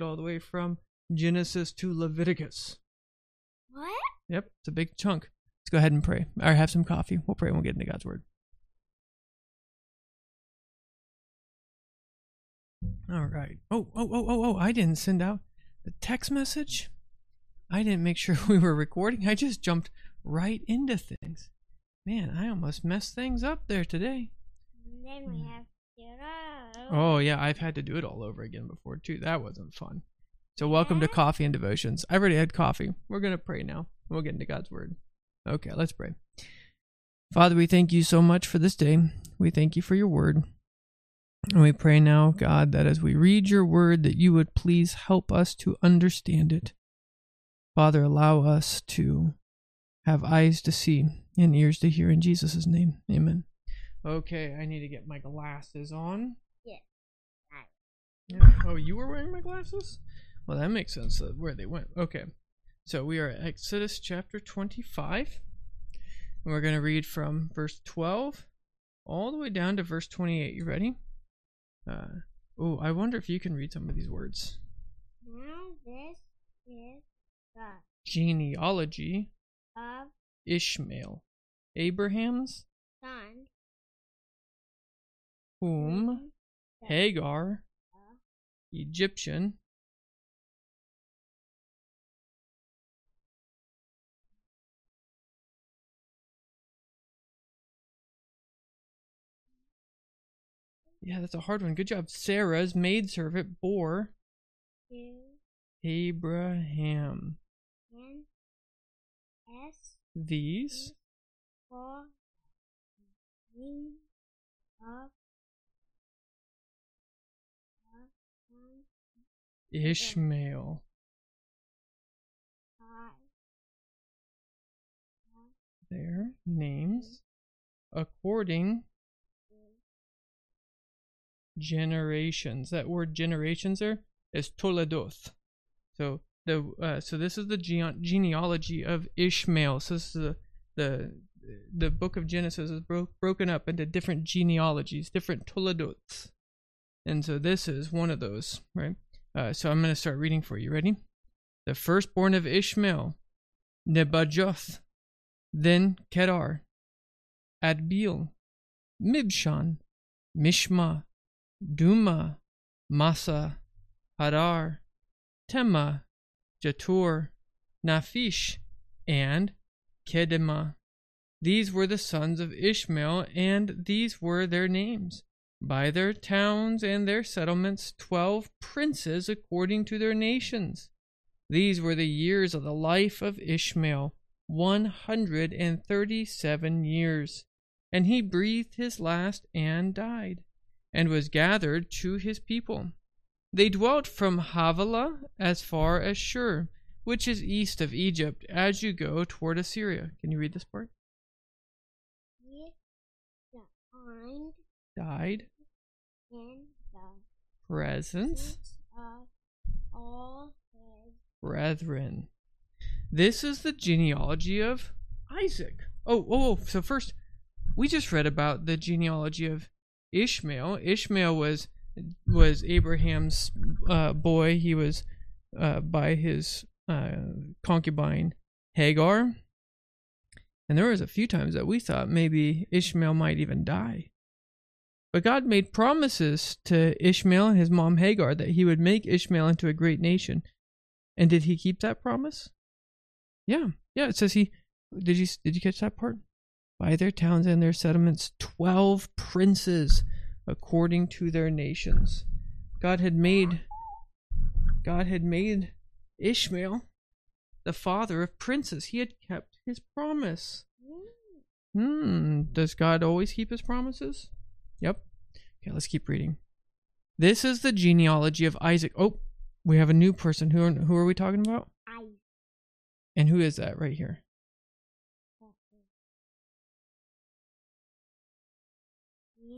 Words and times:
it 0.00 0.04
all 0.04 0.16
the 0.16 0.22
way 0.22 0.38
from 0.38 0.78
Genesis 1.12 1.72
to 1.72 1.92
Leviticus. 1.92 2.78
What? 3.70 3.90
Yep, 4.28 4.50
it's 4.60 4.68
a 4.68 4.72
big 4.72 4.96
chunk. 4.96 5.30
Let's 5.62 5.70
go 5.70 5.78
ahead 5.78 5.92
and 5.92 6.02
pray. 6.02 6.26
Or 6.40 6.54
have 6.54 6.70
some 6.70 6.84
coffee. 6.84 7.18
We'll 7.26 7.34
pray 7.34 7.48
and 7.48 7.56
we'll 7.56 7.64
get 7.64 7.74
into 7.74 7.90
God's 7.90 8.04
word. 8.04 8.22
All 13.12 13.26
right. 13.26 13.58
Oh, 13.70 13.88
oh, 13.94 14.08
oh, 14.12 14.26
oh, 14.28 14.44
oh, 14.44 14.56
I 14.56 14.72
didn't 14.72 14.96
send 14.96 15.20
out 15.20 15.40
the 15.84 15.92
text 16.00 16.30
message. 16.30 16.90
I 17.70 17.82
didn't 17.82 18.02
make 18.02 18.16
sure 18.16 18.38
we 18.48 18.58
were 18.58 18.74
recording. 18.74 19.28
I 19.28 19.34
just 19.34 19.62
jumped 19.62 19.90
right 20.24 20.62
into 20.66 20.96
things. 20.96 21.50
Man, 22.06 22.36
I 22.36 22.48
almost 22.48 22.84
messed 22.84 23.14
things 23.14 23.42
up 23.42 23.64
there 23.66 23.84
today. 23.84 24.30
And 24.84 25.04
then 25.04 25.30
we 25.30 25.40
hmm. 25.40 25.48
have 25.48 25.64
to 25.64 25.79
Oh, 26.90 27.18
yeah, 27.18 27.40
I've 27.40 27.58
had 27.58 27.74
to 27.76 27.82
do 27.82 27.96
it 27.96 28.04
all 28.04 28.22
over 28.22 28.42
again 28.42 28.66
before, 28.66 28.96
too. 28.96 29.18
That 29.18 29.42
wasn't 29.42 29.74
fun. 29.74 30.02
So, 30.58 30.68
welcome 30.68 31.00
to 31.00 31.08
Coffee 31.08 31.44
and 31.44 31.52
Devotions. 31.52 32.04
I've 32.10 32.20
already 32.20 32.36
had 32.36 32.52
coffee. 32.52 32.94
We're 33.08 33.20
going 33.20 33.32
to 33.32 33.38
pray 33.38 33.62
now. 33.62 33.86
We'll 34.08 34.22
get 34.22 34.32
into 34.32 34.44
God's 34.44 34.70
Word. 34.70 34.96
Okay, 35.48 35.70
let's 35.74 35.92
pray. 35.92 36.10
Father, 37.32 37.54
we 37.54 37.66
thank 37.66 37.92
you 37.92 38.02
so 38.02 38.20
much 38.20 38.46
for 38.46 38.58
this 38.58 38.74
day. 38.74 38.98
We 39.38 39.50
thank 39.50 39.76
you 39.76 39.82
for 39.82 39.94
your 39.94 40.08
Word. 40.08 40.42
And 41.52 41.62
we 41.62 41.72
pray 41.72 42.00
now, 42.00 42.32
God, 42.36 42.72
that 42.72 42.86
as 42.86 43.00
we 43.00 43.14
read 43.14 43.48
your 43.48 43.64
Word, 43.64 44.02
that 44.02 44.18
you 44.18 44.32
would 44.32 44.54
please 44.54 44.94
help 44.94 45.30
us 45.32 45.54
to 45.56 45.76
understand 45.82 46.52
it. 46.52 46.72
Father, 47.74 48.02
allow 48.02 48.42
us 48.42 48.80
to 48.88 49.34
have 50.04 50.24
eyes 50.24 50.60
to 50.62 50.72
see 50.72 51.06
and 51.38 51.54
ears 51.54 51.78
to 51.78 51.88
hear 51.88 52.10
in 52.10 52.20
Jesus' 52.20 52.66
name. 52.66 52.98
Amen. 53.10 53.44
Okay, 54.04 54.54
I 54.54 54.64
need 54.64 54.80
to 54.80 54.88
get 54.88 55.06
my 55.06 55.18
glasses 55.18 55.92
on. 55.92 56.36
Yes. 56.64 56.80
Yeah. 58.28 58.52
Oh, 58.66 58.76
you 58.76 58.96
were 58.96 59.08
wearing 59.08 59.32
my 59.32 59.40
glasses? 59.40 59.98
Well, 60.46 60.58
that 60.58 60.70
makes 60.70 60.94
sense 60.94 61.20
where 61.36 61.54
they 61.54 61.66
went. 61.66 61.88
Okay. 61.96 62.24
So 62.86 63.04
we 63.04 63.18
are 63.18 63.28
at 63.28 63.44
Exodus 63.44 63.98
chapter 64.00 64.40
25. 64.40 65.38
And 66.44 66.52
we're 66.52 66.60
going 66.60 66.74
to 66.74 66.80
read 66.80 67.04
from 67.04 67.50
verse 67.54 67.80
12 67.84 68.46
all 69.04 69.30
the 69.30 69.38
way 69.38 69.50
down 69.50 69.76
to 69.76 69.82
verse 69.82 70.08
28. 70.08 70.54
You 70.54 70.64
ready? 70.64 70.94
Uh, 71.88 72.20
oh, 72.58 72.78
I 72.78 72.92
wonder 72.92 73.18
if 73.18 73.28
you 73.28 73.38
can 73.38 73.54
read 73.54 73.72
some 73.72 73.88
of 73.88 73.94
these 73.94 74.08
words. 74.08 74.58
Now 75.26 75.72
this 75.84 76.18
is 76.66 77.02
the 77.54 77.62
Genealogy 78.06 79.30
of 79.76 80.08
Ishmael, 80.46 81.22
Abraham's, 81.76 82.64
whom 85.60 86.32
Hagar, 86.82 87.64
Egyptian, 88.72 89.54
Yeah, 101.02 101.20
that's 101.20 101.34
a 101.34 101.40
hard 101.40 101.62
one. 101.62 101.74
Good 101.74 101.88
job. 101.88 102.10
Sarah's 102.10 102.74
maidservant 102.74 103.60
bore 103.60 104.10
Abraham 105.82 107.38
these 110.14 110.92
of 111.70 112.04
the 113.54 113.90
son 114.78 115.10
Ishmael. 119.72 120.82
Their 125.90 126.30
names 126.46 127.22
according 127.92 128.84
generations. 131.58 132.70
That 132.70 132.88
word 132.88 133.14
generations 133.14 133.80
there 133.80 134.00
is 134.32 134.50
toledoth. 134.50 135.30
So 135.96 136.20
the 136.46 136.72
uh, 136.80 137.00
so 137.00 137.18
this 137.18 137.36
is 137.36 137.48
the 137.48 137.56
gene- 137.56 137.98
genealogy 138.00 138.84
of 138.84 139.08
Ishmael. 139.16 139.80
So 139.80 139.94
this 139.94 140.06
is 140.06 140.12
the 140.12 140.36
the 140.76 141.12
the 141.76 141.90
book 141.90 142.16
of 142.16 142.26
Genesis 142.26 142.70
is 142.70 142.80
bro- 142.80 143.08
broken 143.20 143.50
up 143.50 143.68
into 143.68 143.86
different 143.86 144.24
genealogies, 144.24 145.10
different 145.10 145.46
toledoths. 145.46 146.30
And 147.06 147.24
so 147.24 147.38
this 147.38 147.66
is 147.66 147.90
one 147.90 148.10
of 148.10 148.20
those, 148.20 148.60
right? 148.74 148.96
Uh, 149.34 149.52
so 149.52 149.70
I'm 149.70 149.80
going 149.80 149.92
to 149.92 150.00
start 150.00 150.18
reading 150.18 150.42
for 150.42 150.58
you. 150.58 150.72
Ready? 150.72 150.96
The 151.66 151.74
firstborn 151.74 152.34
of 152.34 152.46
Ishmael, 152.46 153.14
Nebajoth, 153.88 154.80
then 155.52 155.96
Kedar, 156.10 156.62
Adbeel, 157.62 158.30
Mibsam, 159.02 159.76
Mishma, 160.36 161.04
Dumah, 161.62 162.36
Massa, 162.88 163.58
Hadar, 164.18 164.78
Tema, 165.48 166.04
Jetur, 166.64 167.28
Naphish, 167.86 168.58
and 169.06 169.52
Kedemah. 170.08 170.74
These 171.42 171.72
were 171.72 171.86
the 171.86 171.98
sons 171.98 172.40
of 172.40 172.52
Ishmael, 172.52 173.26
and 173.34 173.84
these 173.86 174.20
were 174.20 174.46
their 174.46 174.68
names. 174.68 175.22
By 175.62 175.90
their 175.90 176.12
towns 176.12 176.82
and 176.82 177.06
their 177.06 177.22
settlements, 177.22 177.92
twelve 177.98 178.50
princes 178.60 179.28
according 179.28 179.84
to 179.86 179.98
their 179.98 180.14
nations. 180.14 180.88
These 181.48 181.80
were 181.80 181.94
the 181.94 182.06
years 182.06 182.54
of 182.54 182.62
the 182.62 182.72
life 182.72 183.22
of 183.22 183.38
Ishmael, 183.38 184.14
one 184.46 184.86
hundred 184.86 185.52
and 185.52 185.84
thirty 185.84 186.24
seven 186.24 186.84
years. 186.84 187.44
And 187.92 188.06
he 188.06 188.22
breathed 188.22 188.76
his 188.76 189.00
last 189.00 189.46
and 189.54 189.92
died, 189.92 190.42
and 190.92 191.08
was 191.08 191.28
gathered 191.28 191.90
to 192.02 192.14
his 192.14 192.38
people. 192.38 192.92
They 193.52 193.68
dwelt 193.68 194.06
from 194.06 194.38
Havilah 194.38 195.20
as 195.38 195.60
far 195.60 196.00
as 196.00 196.16
Shur, 196.16 196.68
which 197.02 197.26
is 197.26 197.42
east 197.42 197.80
of 197.80 197.92
Egypt, 197.92 198.46
as 198.48 198.82
you 198.82 198.92
go 198.92 199.24
toward 199.24 199.58
Assyria. 199.58 200.12
Can 200.20 200.30
you 200.30 200.38
read 200.38 200.52
this 200.52 200.64
part? 200.64 200.88
with 202.44 202.72
the 203.52 203.60
hind 203.92 204.52
Died, 205.00 205.46
and 206.30 206.66
the 206.92 207.00
presence, 207.66 208.58
of 208.94 209.28
all 209.94 210.52
his 210.74 211.14
brethren. 211.42 212.28
This 213.10 213.42
is 213.42 213.62
the 213.62 213.72
genealogy 213.72 214.60
of 214.60 214.92
Isaac. 215.30 215.78
Oh, 216.04 216.26
oh, 216.28 216.50
oh, 216.50 216.58
so 216.66 216.82
first, 216.82 217.14
we 217.74 217.88
just 217.88 218.12
read 218.12 218.26
about 218.26 218.66
the 218.66 218.76
genealogy 218.76 219.46
of 219.46 219.70
Ishmael. 220.12 220.80
Ishmael 220.82 221.34
was 221.34 221.68
was 222.26 222.62
Abraham's 222.64 223.52
uh, 223.88 224.12
boy. 224.12 224.58
He 224.58 224.74
was 224.74 225.02
uh, 225.58 225.80
by 225.80 226.14
his 226.14 226.66
uh, 226.88 227.12
concubine 227.64 228.34
Hagar. 228.74 229.32
And 230.68 230.76
there 230.76 230.88
was 230.88 231.00
a 231.00 231.06
few 231.06 231.26
times 231.26 231.54
that 231.54 231.66
we 231.66 231.80
thought 231.80 232.10
maybe 232.10 232.68
Ishmael 232.70 233.14
might 233.14 233.38
even 233.38 233.64
die. 233.64 234.09
But 235.12 235.24
God 235.24 235.44
made 235.44 235.72
promises 235.72 236.56
to 236.66 236.94
Ishmael 237.04 237.48
and 237.48 237.58
his 237.58 237.70
mom 237.70 237.96
Hagar 237.96 238.34
that 238.34 238.50
he 238.50 238.64
would 238.64 238.78
make 238.78 239.06
Ishmael 239.06 239.48
into 239.48 239.66
a 239.66 239.72
great 239.72 240.00
nation. 240.00 240.42
And 241.16 241.28
did 241.28 241.44
he 241.44 241.56
keep 241.56 241.80
that 241.80 242.02
promise? 242.02 242.48
Yeah. 243.46 243.68
Yeah, 243.94 244.08
it 244.08 244.16
says 244.16 244.34
he 244.34 244.52
did 244.96 245.16
you 245.16 245.26
did 245.44 245.54
you 245.54 245.60
catch 245.60 245.80
that 245.80 245.96
part? 245.96 246.16
By 246.78 246.96
their 246.96 247.10
towns 247.10 247.46
and 247.46 247.62
their 247.62 247.72
settlements 247.72 248.32
12 248.38 249.14
princes 249.16 250.04
according 250.46 251.08
to 251.08 251.30
their 251.30 251.50
nations. 251.50 252.24
God 252.80 253.00
had 253.00 253.14
made 253.14 253.60
God 254.84 255.06
had 255.06 255.22
made 255.22 255.72
Ishmael 256.18 256.86
the 257.64 257.72
father 257.72 258.22
of 258.22 258.38
princes. 258.38 258.86
He 258.86 258.98
had 258.98 259.14
kept 259.26 259.58
his 259.66 259.80
promise. 259.80 260.64
Hmm, 261.74 262.42
does 262.52 262.74
God 262.74 263.02
always 263.02 263.32
keep 263.32 263.50
his 263.50 263.62
promises? 263.62 264.28
Yep. 264.80 264.98
Okay, 265.62 265.72
let's 265.72 265.86
keep 265.86 266.08
reading. 266.08 266.36
This 267.18 267.44
is 267.44 267.60
the 267.60 267.72
genealogy 267.72 268.46
of 268.46 268.56
Isaac. 268.60 268.92
Oh, 268.96 269.18
we 269.64 269.76
have 269.76 269.90
a 269.90 269.94
new 269.94 270.12
person. 270.12 270.50
Who 270.50 270.62
are, 270.62 270.70
who 270.70 270.96
are 270.96 271.04
we 271.04 271.14
talking 271.14 271.46
about? 271.46 271.70
I 271.86 272.02
And 273.14 273.28
who 273.28 273.40
is 273.40 273.56
that 273.56 273.78
right 273.78 273.92
here? 273.92 274.22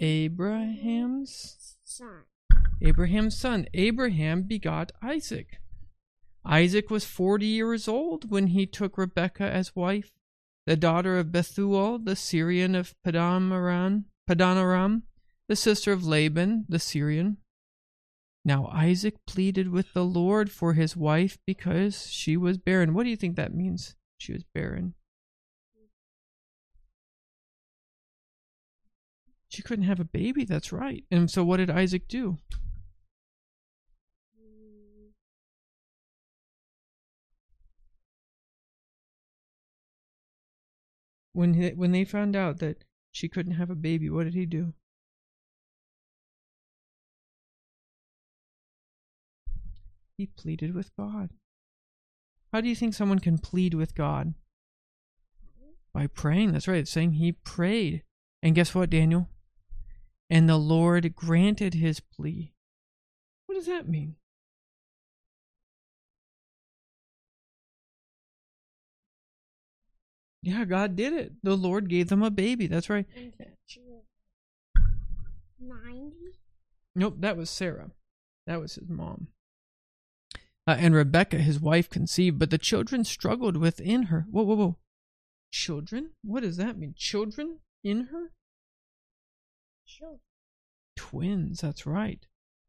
Abraham's 0.00 1.76
son. 1.84 2.24
Abraham's 2.80 3.38
son. 3.38 3.68
Abraham 3.72 4.42
begot 4.42 4.90
Isaac. 5.00 5.60
Isaac 6.44 6.90
was 6.90 7.04
40 7.04 7.46
years 7.46 7.86
old 7.86 8.28
when 8.28 8.48
he 8.48 8.66
took 8.66 8.98
Rebekah 8.98 9.48
as 9.48 9.76
wife, 9.76 10.10
the 10.66 10.76
daughter 10.76 11.18
of 11.18 11.30
Bethuel, 11.30 12.00
the 12.00 12.16
Syrian 12.16 12.74
of 12.74 12.94
Padan 13.04 13.52
Aram, 13.52 14.06
Padanaram, 14.28 15.02
the 15.52 15.56
sister 15.56 15.92
of 15.92 16.06
Laban, 16.06 16.64
the 16.66 16.78
Syrian. 16.78 17.36
Now 18.42 18.68
Isaac 18.72 19.16
pleaded 19.26 19.68
with 19.68 19.92
the 19.92 20.02
Lord 20.02 20.50
for 20.50 20.72
his 20.72 20.96
wife 20.96 21.36
because 21.46 22.10
she 22.10 22.38
was 22.38 22.56
barren. 22.56 22.94
What 22.94 23.04
do 23.04 23.10
you 23.10 23.16
think 23.16 23.36
that 23.36 23.52
means? 23.52 23.94
She 24.16 24.32
was 24.32 24.44
barren. 24.54 24.94
She 29.50 29.60
couldn't 29.60 29.84
have 29.84 30.00
a 30.00 30.04
baby, 30.04 30.46
that's 30.46 30.72
right. 30.72 31.04
And 31.10 31.30
so 31.30 31.44
what 31.44 31.58
did 31.58 31.68
Isaac 31.68 32.08
do? 32.08 32.38
When 41.34 41.52
he, 41.52 41.68
when 41.74 41.92
they 41.92 42.06
found 42.06 42.36
out 42.36 42.58
that 42.60 42.84
she 43.10 43.28
couldn't 43.28 43.56
have 43.56 43.68
a 43.68 43.74
baby, 43.74 44.08
what 44.08 44.24
did 44.24 44.32
he 44.32 44.46
do? 44.46 44.72
He 50.22 50.26
pleaded 50.26 50.72
with 50.72 50.94
God. 50.96 51.30
How 52.52 52.60
do 52.60 52.68
you 52.68 52.76
think 52.76 52.94
someone 52.94 53.18
can 53.18 53.38
plead 53.38 53.74
with 53.74 53.96
God? 53.96 54.34
By 55.92 56.06
praying. 56.06 56.52
That's 56.52 56.68
right. 56.68 56.78
It's 56.78 56.92
saying 56.92 57.14
he 57.14 57.32
prayed. 57.32 58.04
And 58.40 58.54
guess 58.54 58.72
what, 58.72 58.88
Daniel? 58.88 59.28
And 60.30 60.48
the 60.48 60.58
Lord 60.58 61.16
granted 61.16 61.74
his 61.74 61.98
plea. 61.98 62.54
What 63.46 63.56
does 63.56 63.66
that 63.66 63.88
mean? 63.88 64.14
Yeah, 70.40 70.64
God 70.66 70.94
did 70.94 71.14
it. 71.14 71.32
The 71.42 71.56
Lord 71.56 71.88
gave 71.88 72.10
them 72.10 72.22
a 72.22 72.30
baby. 72.30 72.68
That's 72.68 72.88
right. 72.88 73.06
and 73.16 73.32
she 73.66 73.80
was 73.80 74.04
90? 75.60 76.12
Nope, 76.94 77.16
that 77.18 77.36
was 77.36 77.50
Sarah. 77.50 77.90
That 78.46 78.60
was 78.60 78.76
his 78.76 78.88
mom. 78.88 79.26
Uh, 80.66 80.76
and 80.78 80.94
Rebecca, 80.94 81.38
his 81.38 81.60
wife, 81.60 81.90
conceived, 81.90 82.38
but 82.38 82.50
the 82.50 82.58
children 82.58 83.04
struggled 83.04 83.56
within 83.56 84.04
her. 84.04 84.26
Whoa, 84.30 84.44
whoa, 84.44 84.54
whoa. 84.54 84.78
Children? 85.50 86.12
What 86.22 86.42
does 86.42 86.56
that 86.56 86.78
mean? 86.78 86.94
Children 86.96 87.58
in 87.82 88.06
her? 88.12 88.32
Sure. 89.84 90.18
Twins, 90.96 91.60
that's 91.60 91.84
right. 91.84 92.26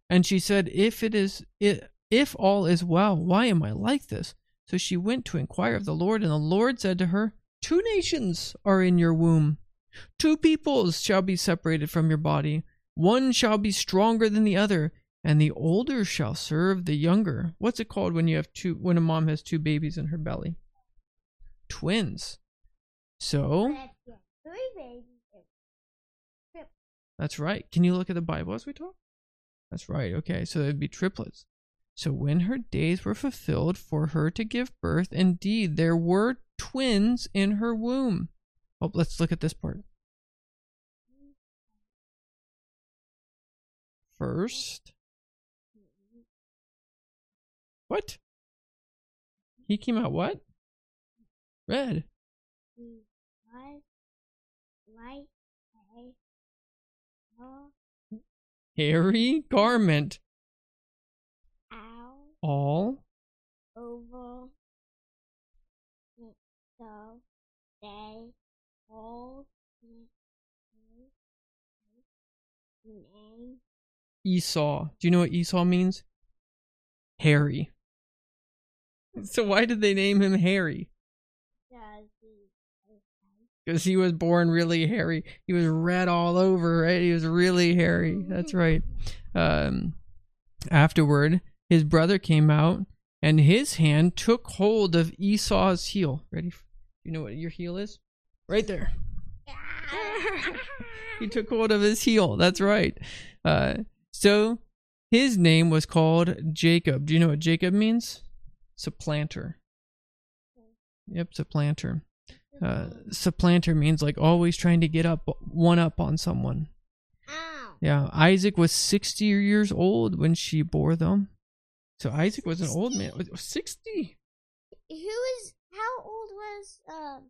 And 0.09 0.25
she 0.25 0.39
said, 0.39 0.69
If 0.73 1.03
it 1.03 1.15
is 1.15 1.45
i 1.61 1.81
if 2.09 2.35
all 2.37 2.67
is 2.67 2.83
well, 2.83 3.17
why 3.17 3.47
am 3.47 3.63
I 3.63 3.71
like 3.71 4.07
this? 4.07 4.35
So 4.67 4.77
she 4.77 4.95
went 4.95 5.25
to 5.25 5.37
inquire 5.37 5.75
of 5.75 5.85
the 5.85 5.95
Lord, 5.95 6.21
and 6.21 6.31
the 6.31 6.37
Lord 6.37 6.79
said 6.79 6.99
to 6.99 7.07
her, 7.07 7.33
Two 7.61 7.81
nations 7.95 8.55
are 8.63 8.83
in 8.83 8.97
your 8.97 9.13
womb. 9.13 9.57
Two 10.19 10.37
peoples 10.37 11.01
shall 11.01 11.21
be 11.21 11.35
separated 11.35 11.89
from 11.89 12.09
your 12.09 12.17
body. 12.17 12.63
One 12.95 13.31
shall 13.31 13.57
be 13.57 13.71
stronger 13.71 14.29
than 14.29 14.43
the 14.43 14.57
other, 14.57 14.93
and 15.23 15.39
the 15.39 15.51
older 15.51 16.03
shall 16.03 16.35
serve 16.35 16.85
the 16.85 16.95
younger. 16.95 17.53
What's 17.57 17.79
it 17.79 17.89
called 17.89 18.13
when 18.13 18.27
you 18.27 18.35
have 18.35 18.51
two 18.53 18.75
when 18.75 18.97
a 18.97 19.01
mom 19.01 19.27
has 19.27 19.41
two 19.41 19.59
babies 19.59 19.97
in 19.97 20.07
her 20.07 20.17
belly? 20.17 20.55
Twins. 21.69 22.39
So 23.19 23.75
That's 27.17 27.39
right. 27.39 27.65
Can 27.71 27.83
you 27.83 27.95
look 27.95 28.09
at 28.09 28.15
the 28.15 28.21
Bible 28.21 28.53
as 28.53 28.65
we 28.65 28.73
talk? 28.73 28.95
That's 29.71 29.87
right. 29.87 30.13
Okay, 30.13 30.45
so 30.45 30.59
it'd 30.59 30.79
be 30.79 30.87
triplets. 30.87 31.45
So 31.95 32.11
when 32.11 32.41
her 32.41 32.57
days 32.57 33.05
were 33.05 33.15
fulfilled 33.15 33.77
for 33.77 34.07
her 34.07 34.31
to 34.31 34.43
give 34.43 34.71
birth, 34.81 35.13
indeed 35.13 35.77
there 35.77 35.95
were 35.95 36.37
twins 36.57 37.27
in 37.33 37.53
her 37.53 37.73
womb. 37.73 38.29
Oh, 38.81 38.91
let's 38.93 39.19
look 39.19 39.31
at 39.31 39.39
this 39.41 39.53
part. 39.53 39.81
First, 44.17 44.92
what? 47.93 48.17
He 49.67 49.77
came 49.77 49.99
out 49.99 50.11
what? 50.11 50.41
Red. 51.67 52.05
he 52.75 53.03
was 57.37 57.71
Hairy 58.75 59.43
garment. 59.51 60.17
owl 61.71 62.33
All 62.41 63.03
over 63.77 64.47
so 66.79 67.21
they 67.83 68.31
all 68.89 69.45
Esau. 74.25 74.85
Do 74.99 75.07
you 75.07 75.11
know 75.11 75.19
what 75.19 75.31
Esau 75.31 75.63
means? 75.63 76.03
Hairy. 77.19 77.72
So 79.21 79.43
why 79.43 79.65
did 79.65 79.81
they 79.81 79.93
name 79.93 80.21
him 80.21 80.33
Harry? 80.33 80.89
Because 83.65 83.83
he 83.83 83.95
was 83.95 84.11
born 84.11 84.49
really 84.49 84.87
hairy. 84.87 85.23
He 85.47 85.53
was 85.53 85.65
red 85.65 86.07
all 86.07 86.37
over, 86.37 86.81
right? 86.81 87.01
He 87.01 87.13
was 87.13 87.25
really 87.25 87.75
hairy. 87.75 88.23
That's 88.27 88.53
right. 88.53 88.83
Um, 89.33 89.93
afterward, 90.69 91.41
his 91.69 91.83
brother 91.83 92.17
came 92.17 92.49
out, 92.49 92.85
and 93.21 93.39
his 93.39 93.75
hand 93.75 94.17
took 94.17 94.47
hold 94.47 94.95
of 94.95 95.13
Esau's 95.17 95.87
heel. 95.87 96.23
Ready? 96.31 96.51
You 97.03 97.11
know 97.11 97.21
what 97.21 97.35
your 97.35 97.49
heel 97.49 97.77
is? 97.77 97.99
Right 98.49 98.67
there. 98.67 98.91
he 101.19 101.27
took 101.27 101.49
hold 101.49 101.71
of 101.71 101.81
his 101.81 102.03
heel. 102.03 102.35
That's 102.35 102.59
right. 102.59 102.97
Uh, 103.45 103.75
so 104.11 104.59
his 105.09 105.37
name 105.37 105.69
was 105.69 105.85
called 105.85 106.35
Jacob. 106.53 107.05
Do 107.05 107.13
you 107.13 107.19
know 107.19 107.29
what 107.29 107.39
Jacob 107.39 107.73
means? 107.73 108.23
Supplanter. 108.83 109.59
Yep, 111.07 111.33
supplanter. 111.33 112.03
Uh, 112.61 112.87
supplanter 113.11 113.73
means 113.73 114.01
like 114.01 114.17
always 114.17 114.57
trying 114.57 114.81
to 114.81 114.89
get 114.89 115.05
up 115.05 115.21
one 115.39 115.79
up 115.79 116.01
on 116.01 116.17
someone. 116.17 116.67
Ow. 117.29 117.75
Yeah, 117.79 118.09
Isaac 118.11 118.57
was 118.57 118.73
60 118.73 119.23
years 119.23 119.71
old 119.71 120.19
when 120.19 120.33
she 120.33 120.63
bore 120.63 120.97
them. 120.97 121.29
So 122.01 122.11
Isaac 122.11 122.45
was 122.45 122.59
an 122.59 122.67
old 122.67 122.93
man. 122.93 123.13
60? 123.33 124.17
Who 124.89 124.95
is 124.95 125.53
how 125.71 126.03
old 126.03 126.29
was 126.33 126.79
um 126.89 127.23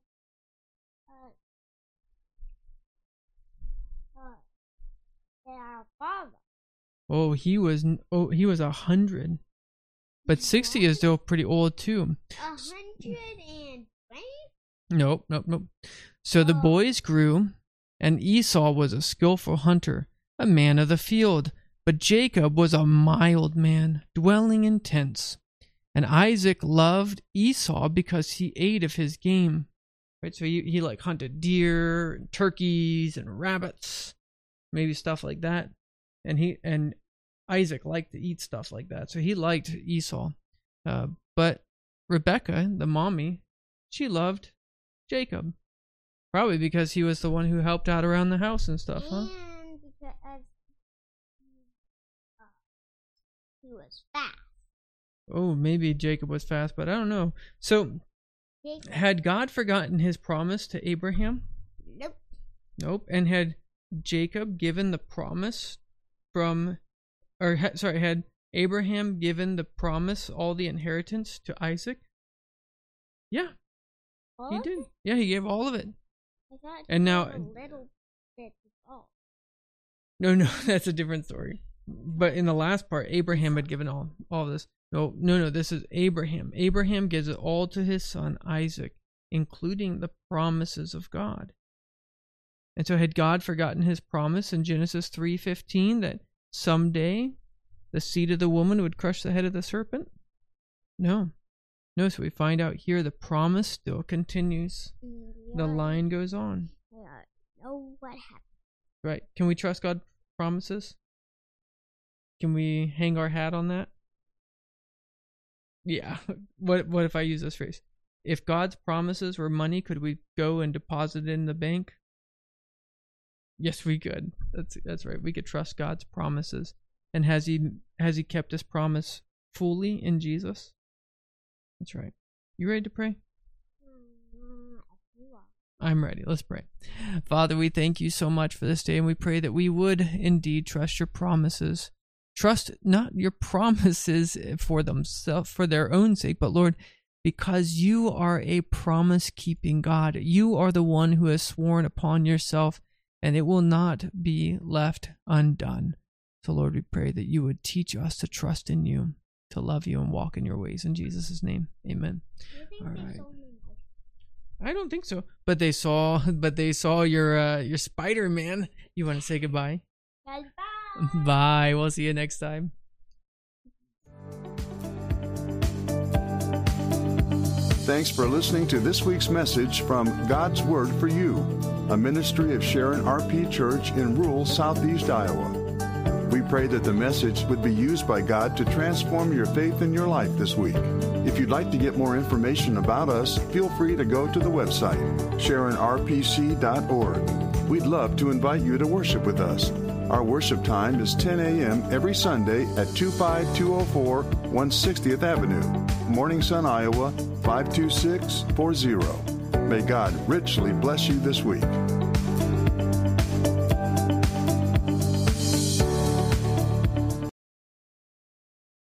uh 1.08 1.30
uh 4.20 5.52
our 5.52 5.86
father? 6.00 6.32
Oh, 7.08 7.34
he 7.34 7.60
was 7.60 7.86
oh 8.12 8.30
he 8.30 8.48
was 8.48 8.60
a 8.60 8.72
hundred. 8.72 9.38
But 10.26 10.42
60 10.42 10.86
is 10.86 10.98
still 10.98 11.18
pretty 11.18 11.44
old 11.44 11.78
too. 11.78 12.16
A 12.32 12.36
hundred 12.36 12.78
and 13.06 13.86
twenty? 14.10 14.28
Nope, 14.90 15.26
nope, 15.30 15.46
nope. 15.48 15.64
So 16.24 16.44
the 16.44 16.56
Oh. 16.56 16.62
boys 16.62 17.02
grew, 17.02 17.50
and 18.00 18.22
Esau 18.22 18.72
was 18.72 18.94
a 18.94 19.02
skillful 19.02 19.58
hunter, 19.58 20.08
a 20.40 20.46
man 20.46 20.80
of 20.80 20.88
the 20.88 20.98
field, 20.98 21.52
but 21.86 21.98
Jacob 21.98 22.58
was 22.58 22.74
a 22.74 22.86
mild 22.86 23.56
man, 23.56 24.04
dwelling 24.16 24.64
in 24.64 24.80
tents. 24.80 25.38
And 25.96 26.06
Isaac 26.06 26.64
loved 26.64 27.22
Esau 27.34 27.90
because 27.90 28.34
he 28.34 28.54
ate 28.56 28.84
of 28.84 28.96
his 28.96 29.18
game. 29.18 29.68
Right, 30.24 30.34
so 30.34 30.46
he, 30.46 30.62
he 30.62 30.80
like 30.80 31.02
hunted 31.02 31.42
deer, 31.42 32.14
and 32.14 32.32
turkeys, 32.32 33.18
and 33.18 33.40
rabbits, 33.40 34.16
maybe 34.72 34.94
stuff 34.94 35.24
like 35.24 35.42
that. 35.42 35.70
And 36.24 36.40
he 36.40 36.58
and 36.64 36.96
Isaac 37.54 37.86
liked 37.86 38.12
to 38.14 38.20
eat 38.20 38.42
stuff 38.42 38.72
like 38.72 38.90
that, 38.90 39.12
so 39.12 39.20
he 39.20 39.36
liked 39.36 39.70
Esau. 39.70 40.32
Uh, 40.86 41.08
but 41.36 41.64
Rebecca, 42.10 42.70
the 42.70 42.88
mommy, 42.88 43.42
she 43.90 44.08
loved 44.08 44.52
Jacob. 45.10 45.54
Probably 46.32 46.58
because 46.58 46.94
he 46.94 47.04
was 47.04 47.20
the 47.20 47.30
one 47.30 47.46
who 47.46 47.60
helped 47.60 47.88
out 47.88 48.04
around 48.04 48.32
the 48.32 48.40
house 48.40 48.68
and 48.68 48.82
stuff, 48.82 49.04
huh? 49.08 49.28
And 49.28 49.80
because 49.82 50.42
he 53.62 53.70
was 53.70 54.04
fast. 54.12 54.40
Oh, 55.32 55.54
maybe 55.54 55.94
Jacob 55.94 56.30
was 56.30 56.44
fast, 56.44 56.76
but 56.76 56.90
I 56.90 56.94
don't 56.94 57.10
know. 57.10 57.34
So, 57.60 58.00
Jacob, 58.66 58.92
had 58.92 59.24
God 59.24 59.52
forgotten 59.52 60.00
his 60.00 60.18
promise 60.18 60.66
to 60.68 60.90
Abraham? 60.90 61.44
nope. 61.98 62.18
Nope. 62.82 63.08
And 63.12 63.28
had 63.28 63.56
Jacob 64.02 64.58
given 64.58 64.90
the 64.90 64.98
promise 64.98 65.78
from, 66.34 66.80
or 67.40 67.56
ha- 67.58 67.72
sorry, 67.76 68.00
had 68.00 68.24
Abraham 68.54 69.20
given 69.20 69.56
the 69.56 69.64
promise, 69.64 70.30
all 70.30 70.54
the 70.56 70.68
inheritance 70.68 71.40
to 71.40 71.56
Isaac? 71.64 72.00
Yeah, 73.32 73.50
All 74.38 74.52
he 74.52 74.60
did. 74.60 74.80
it? 74.80 74.86
Yeah, 75.04 75.16
he 75.16 75.28
gave 75.28 75.46
all 75.46 75.68
of 75.68 75.74
it. 75.76 75.88
And 76.88 77.04
now- 77.04 77.24
a 77.26 77.38
little 77.38 77.90
bit 78.38 78.54
of 78.66 78.72
all. 78.88 79.10
No, 80.20 80.36
no, 80.36 80.46
that's 80.66 80.88
a 80.88 80.94
different 80.94 81.26
story. 81.26 81.62
But 81.88 82.36
in 82.36 82.46
the 82.46 82.54
last 82.54 82.90
part, 82.90 83.08
Abraham 83.10 83.56
had 83.58 83.68
given 83.68 83.88
all 83.90 84.12
all 84.32 84.46
this. 84.46 84.68
No, 84.92 85.14
no, 85.18 85.38
no. 85.38 85.50
This 85.50 85.72
is 85.72 85.84
Abraham. 85.92 86.52
Abraham 86.56 87.08
gives 87.08 87.28
it 87.28 87.36
all 87.36 87.68
to 87.68 87.84
his 87.84 88.06
son 88.06 88.38
Isaac, 88.46 88.96
including 89.32 90.00
the 90.00 90.12
promises 90.30 90.94
of 90.94 91.10
God. 91.10 91.52
And 92.78 92.88
so, 92.88 92.98
had 92.98 93.16
God 93.16 93.44
forgotten 93.44 93.82
His 93.84 94.00
promise 94.00 94.54
in 94.54 94.64
Genesis 94.64 95.10
three 95.10 95.36
fifteen 95.36 96.00
that 96.02 96.22
someday 96.54 97.32
the 97.92 98.00
seed 98.00 98.32
of 98.32 98.40
the 98.40 98.50
woman 98.50 98.82
would 98.82 98.98
crush 98.98 99.24
the 99.24 99.32
head 99.32 99.46
of 99.46 99.54
the 99.54 99.62
serpent? 99.62 100.10
No. 100.98 101.32
No, 101.98 102.10
so 102.10 102.24
we 102.24 102.30
find 102.30 102.62
out 102.62 102.76
here 102.76 103.04
the 103.04 103.12
promise 103.12 103.68
still 103.68 104.04
continues. 104.04 104.94
The 105.56 105.68
line 105.68 106.10
goes 106.10 106.34
on. 106.34 106.70
I 106.96 107.24
don't 107.62 107.96
what 108.00 108.12
happened. 108.12 108.40
Right. 109.04 109.24
Can 109.36 109.48
we 109.48 109.56
trust 109.56 109.84
God's 109.84 110.02
promises? 110.38 110.96
Can 112.40 112.54
we 112.54 112.94
hang 112.96 113.18
our 113.18 113.30
hat 113.30 113.54
on 113.54 113.68
that? 113.68 113.90
Yeah. 115.86 116.18
What 116.58 116.88
what 116.88 117.04
if 117.04 117.16
I 117.16 117.22
use 117.22 117.42
this 117.42 117.56
phrase? 117.56 117.82
If 118.24 118.46
God's 118.46 118.76
promises 118.76 119.38
were 119.38 119.50
money, 119.50 119.82
could 119.82 120.02
we 120.02 120.20
go 120.38 120.62
and 120.62 120.72
deposit 120.72 121.28
it 121.28 121.34
in 121.34 121.46
the 121.46 121.54
bank? 121.54 121.94
Yes, 123.60 123.86
we 123.86 124.00
could. 124.00 124.32
That's 124.52 124.78
that's 124.84 125.06
right. 125.06 125.22
We 125.22 125.34
could 125.34 125.46
trust 125.46 125.78
God's 125.78 126.04
promises. 126.04 126.74
And 127.14 127.26
has 127.26 127.46
he 127.46 127.70
has 128.00 128.16
he 128.16 128.24
kept 128.24 128.52
his 128.52 128.64
promise 128.64 129.22
fully 129.54 130.04
in 130.04 130.20
Jesus? 130.20 130.74
That's 131.80 131.96
right. 131.96 132.14
You 132.58 132.70
ready 132.70 132.82
to 132.82 132.90
pray? 132.90 133.18
Mm, 134.36 134.78
if 134.78 135.20
you 135.20 135.28
are. 135.34 135.46
I'm 135.80 136.04
ready. 136.04 136.24
Let's 136.26 136.42
pray. 136.42 136.64
Father, 137.26 137.56
we 137.56 137.70
thank 137.70 138.02
you 138.02 138.10
so 138.10 138.30
much 138.30 138.56
for 138.56 138.66
this 138.66 138.84
day, 138.84 138.98
and 138.98 139.06
we 139.06 139.16
pray 139.16 139.40
that 139.40 139.54
we 139.54 139.70
would 139.70 140.02
indeed 140.02 140.66
trust 140.66 141.00
your 141.00 141.08
promises. 141.08 141.92
Trust 142.36 142.72
not 142.84 143.16
your 143.16 143.32
promises 143.42 144.38
for 144.58 144.82
themselves, 144.82 145.52
for 145.52 145.68
their 145.68 145.92
own 145.92 146.16
sake, 146.16 146.38
but 146.40 146.54
Lord, 146.54 146.76
because 147.24 147.74
you 147.74 148.10
are 148.10 148.42
a 148.42 148.62
promise 148.62 149.30
keeping 149.30 149.82
God. 149.82 150.16
You 150.16 150.56
are 150.56 150.72
the 150.72 150.84
one 150.84 151.14
who 151.14 151.28
has 151.28 151.42
sworn 151.42 151.86
upon 151.86 152.26
yourself, 152.26 152.82
and 153.24 153.38
it 153.38 153.44
will 153.44 153.62
not 153.62 154.04
be 154.22 154.58
left 154.62 155.12
undone. 155.26 155.96
So, 156.44 156.52
Lord, 156.52 156.76
we 156.76 156.82
pray 156.82 157.12
that 157.14 157.30
you 157.30 157.42
would 157.42 157.64
teach 157.64 157.96
us 157.96 158.18
to 158.18 158.28
trust 158.28 158.70
in 158.70 158.86
you, 158.86 159.14
to 159.52 159.62
love 159.62 159.88
you, 159.88 160.02
and 160.02 160.12
walk 160.12 160.36
in 160.36 160.46
your 160.46 160.58
ways. 160.58 160.84
In 160.84 160.94
Jesus' 160.94 161.42
name, 161.42 161.70
amen. 161.90 162.20
Do 162.38 162.60
you 162.60 162.66
think 162.66 162.82
All 162.82 162.90
they 162.90 163.08
right. 163.08 163.16
sold 163.16 163.38
me 163.38 163.46
knife? 163.66 164.70
I 164.70 164.74
don't 164.74 164.90
think 164.90 165.06
so. 165.06 165.24
But 165.46 165.60
they 165.60 165.72
saw 165.72 166.20
but 166.28 166.58
they 166.58 166.74
saw 166.74 167.04
your 167.04 167.40
uh 167.40 167.60
your 167.60 167.78
Spider 167.78 168.28
Man. 168.28 168.68
You 168.94 169.06
wanna 169.06 169.22
say 169.22 169.40
goodbye? 169.40 169.80
Guys, 170.28 170.44
bye. 170.58 171.24
Bye. 171.24 171.74
We'll 171.76 171.92
see 171.92 172.04
you 172.04 172.14
next 172.14 172.40
time. 172.40 172.72
Thanks 177.86 178.10
for 178.10 178.28
listening 178.28 178.68
to 178.68 178.80
this 178.80 179.02
week's 179.04 179.30
message 179.30 179.82
from 179.82 180.06
God's 180.28 180.62
Word 180.62 180.90
for 181.00 181.08
You, 181.08 181.36
a 181.90 181.98
ministry 181.98 182.56
of 182.56 182.64
Sharon 182.64 183.02
RP 183.04 183.52
Church 183.52 183.92
in 183.92 184.16
rural 184.16 184.46
southeast 184.46 185.10
Iowa. 185.10 185.52
We 186.30 186.42
pray 186.42 186.68
that 186.68 186.84
the 186.84 186.94
message 186.94 187.44
would 187.44 187.62
be 187.62 187.74
used 187.74 188.08
by 188.08 188.22
God 188.22 188.58
to 188.58 188.66
transform 188.66 189.34
your 189.34 189.46
faith 189.48 189.82
in 189.82 189.94
your 189.94 190.08
life 190.08 190.36
this 190.38 190.56
week. 190.56 190.76
If 191.26 191.38
you'd 191.38 191.50
like 191.50 191.70
to 191.72 191.78
get 191.78 191.96
more 191.98 192.18
information 192.18 192.78
about 192.78 193.10
us, 193.10 193.38
feel 193.52 193.70
free 193.78 193.96
to 193.96 194.06
go 194.06 194.32
to 194.32 194.40
the 194.40 194.50
website, 194.50 194.98
sharonrpc.org. 195.40 197.30
We'd 197.70 197.84
love 197.84 198.16
to 198.18 198.32
invite 198.32 198.62
you 198.62 198.78
to 198.78 198.88
worship 198.88 199.26
with 199.26 199.40
us. 199.40 199.72
Our 200.10 200.24
worship 200.24 200.64
time 200.64 201.00
is 201.00 201.16
10 201.16 201.40
a.m. 201.40 201.84
every 201.92 202.16
Sunday 202.16 202.66
at 202.78 202.88
25204 202.96 204.24
160th 204.24 205.24
Avenue, 205.24 205.62
Morning 206.08 206.42
Sun, 206.42 206.66
Iowa 206.66 207.12
52640. 207.44 209.33
May 209.68 209.82
God 209.82 210.14
richly 210.28 210.74
bless 210.74 211.08
you 211.08 211.20
this 211.20 211.44
week. 211.44 211.64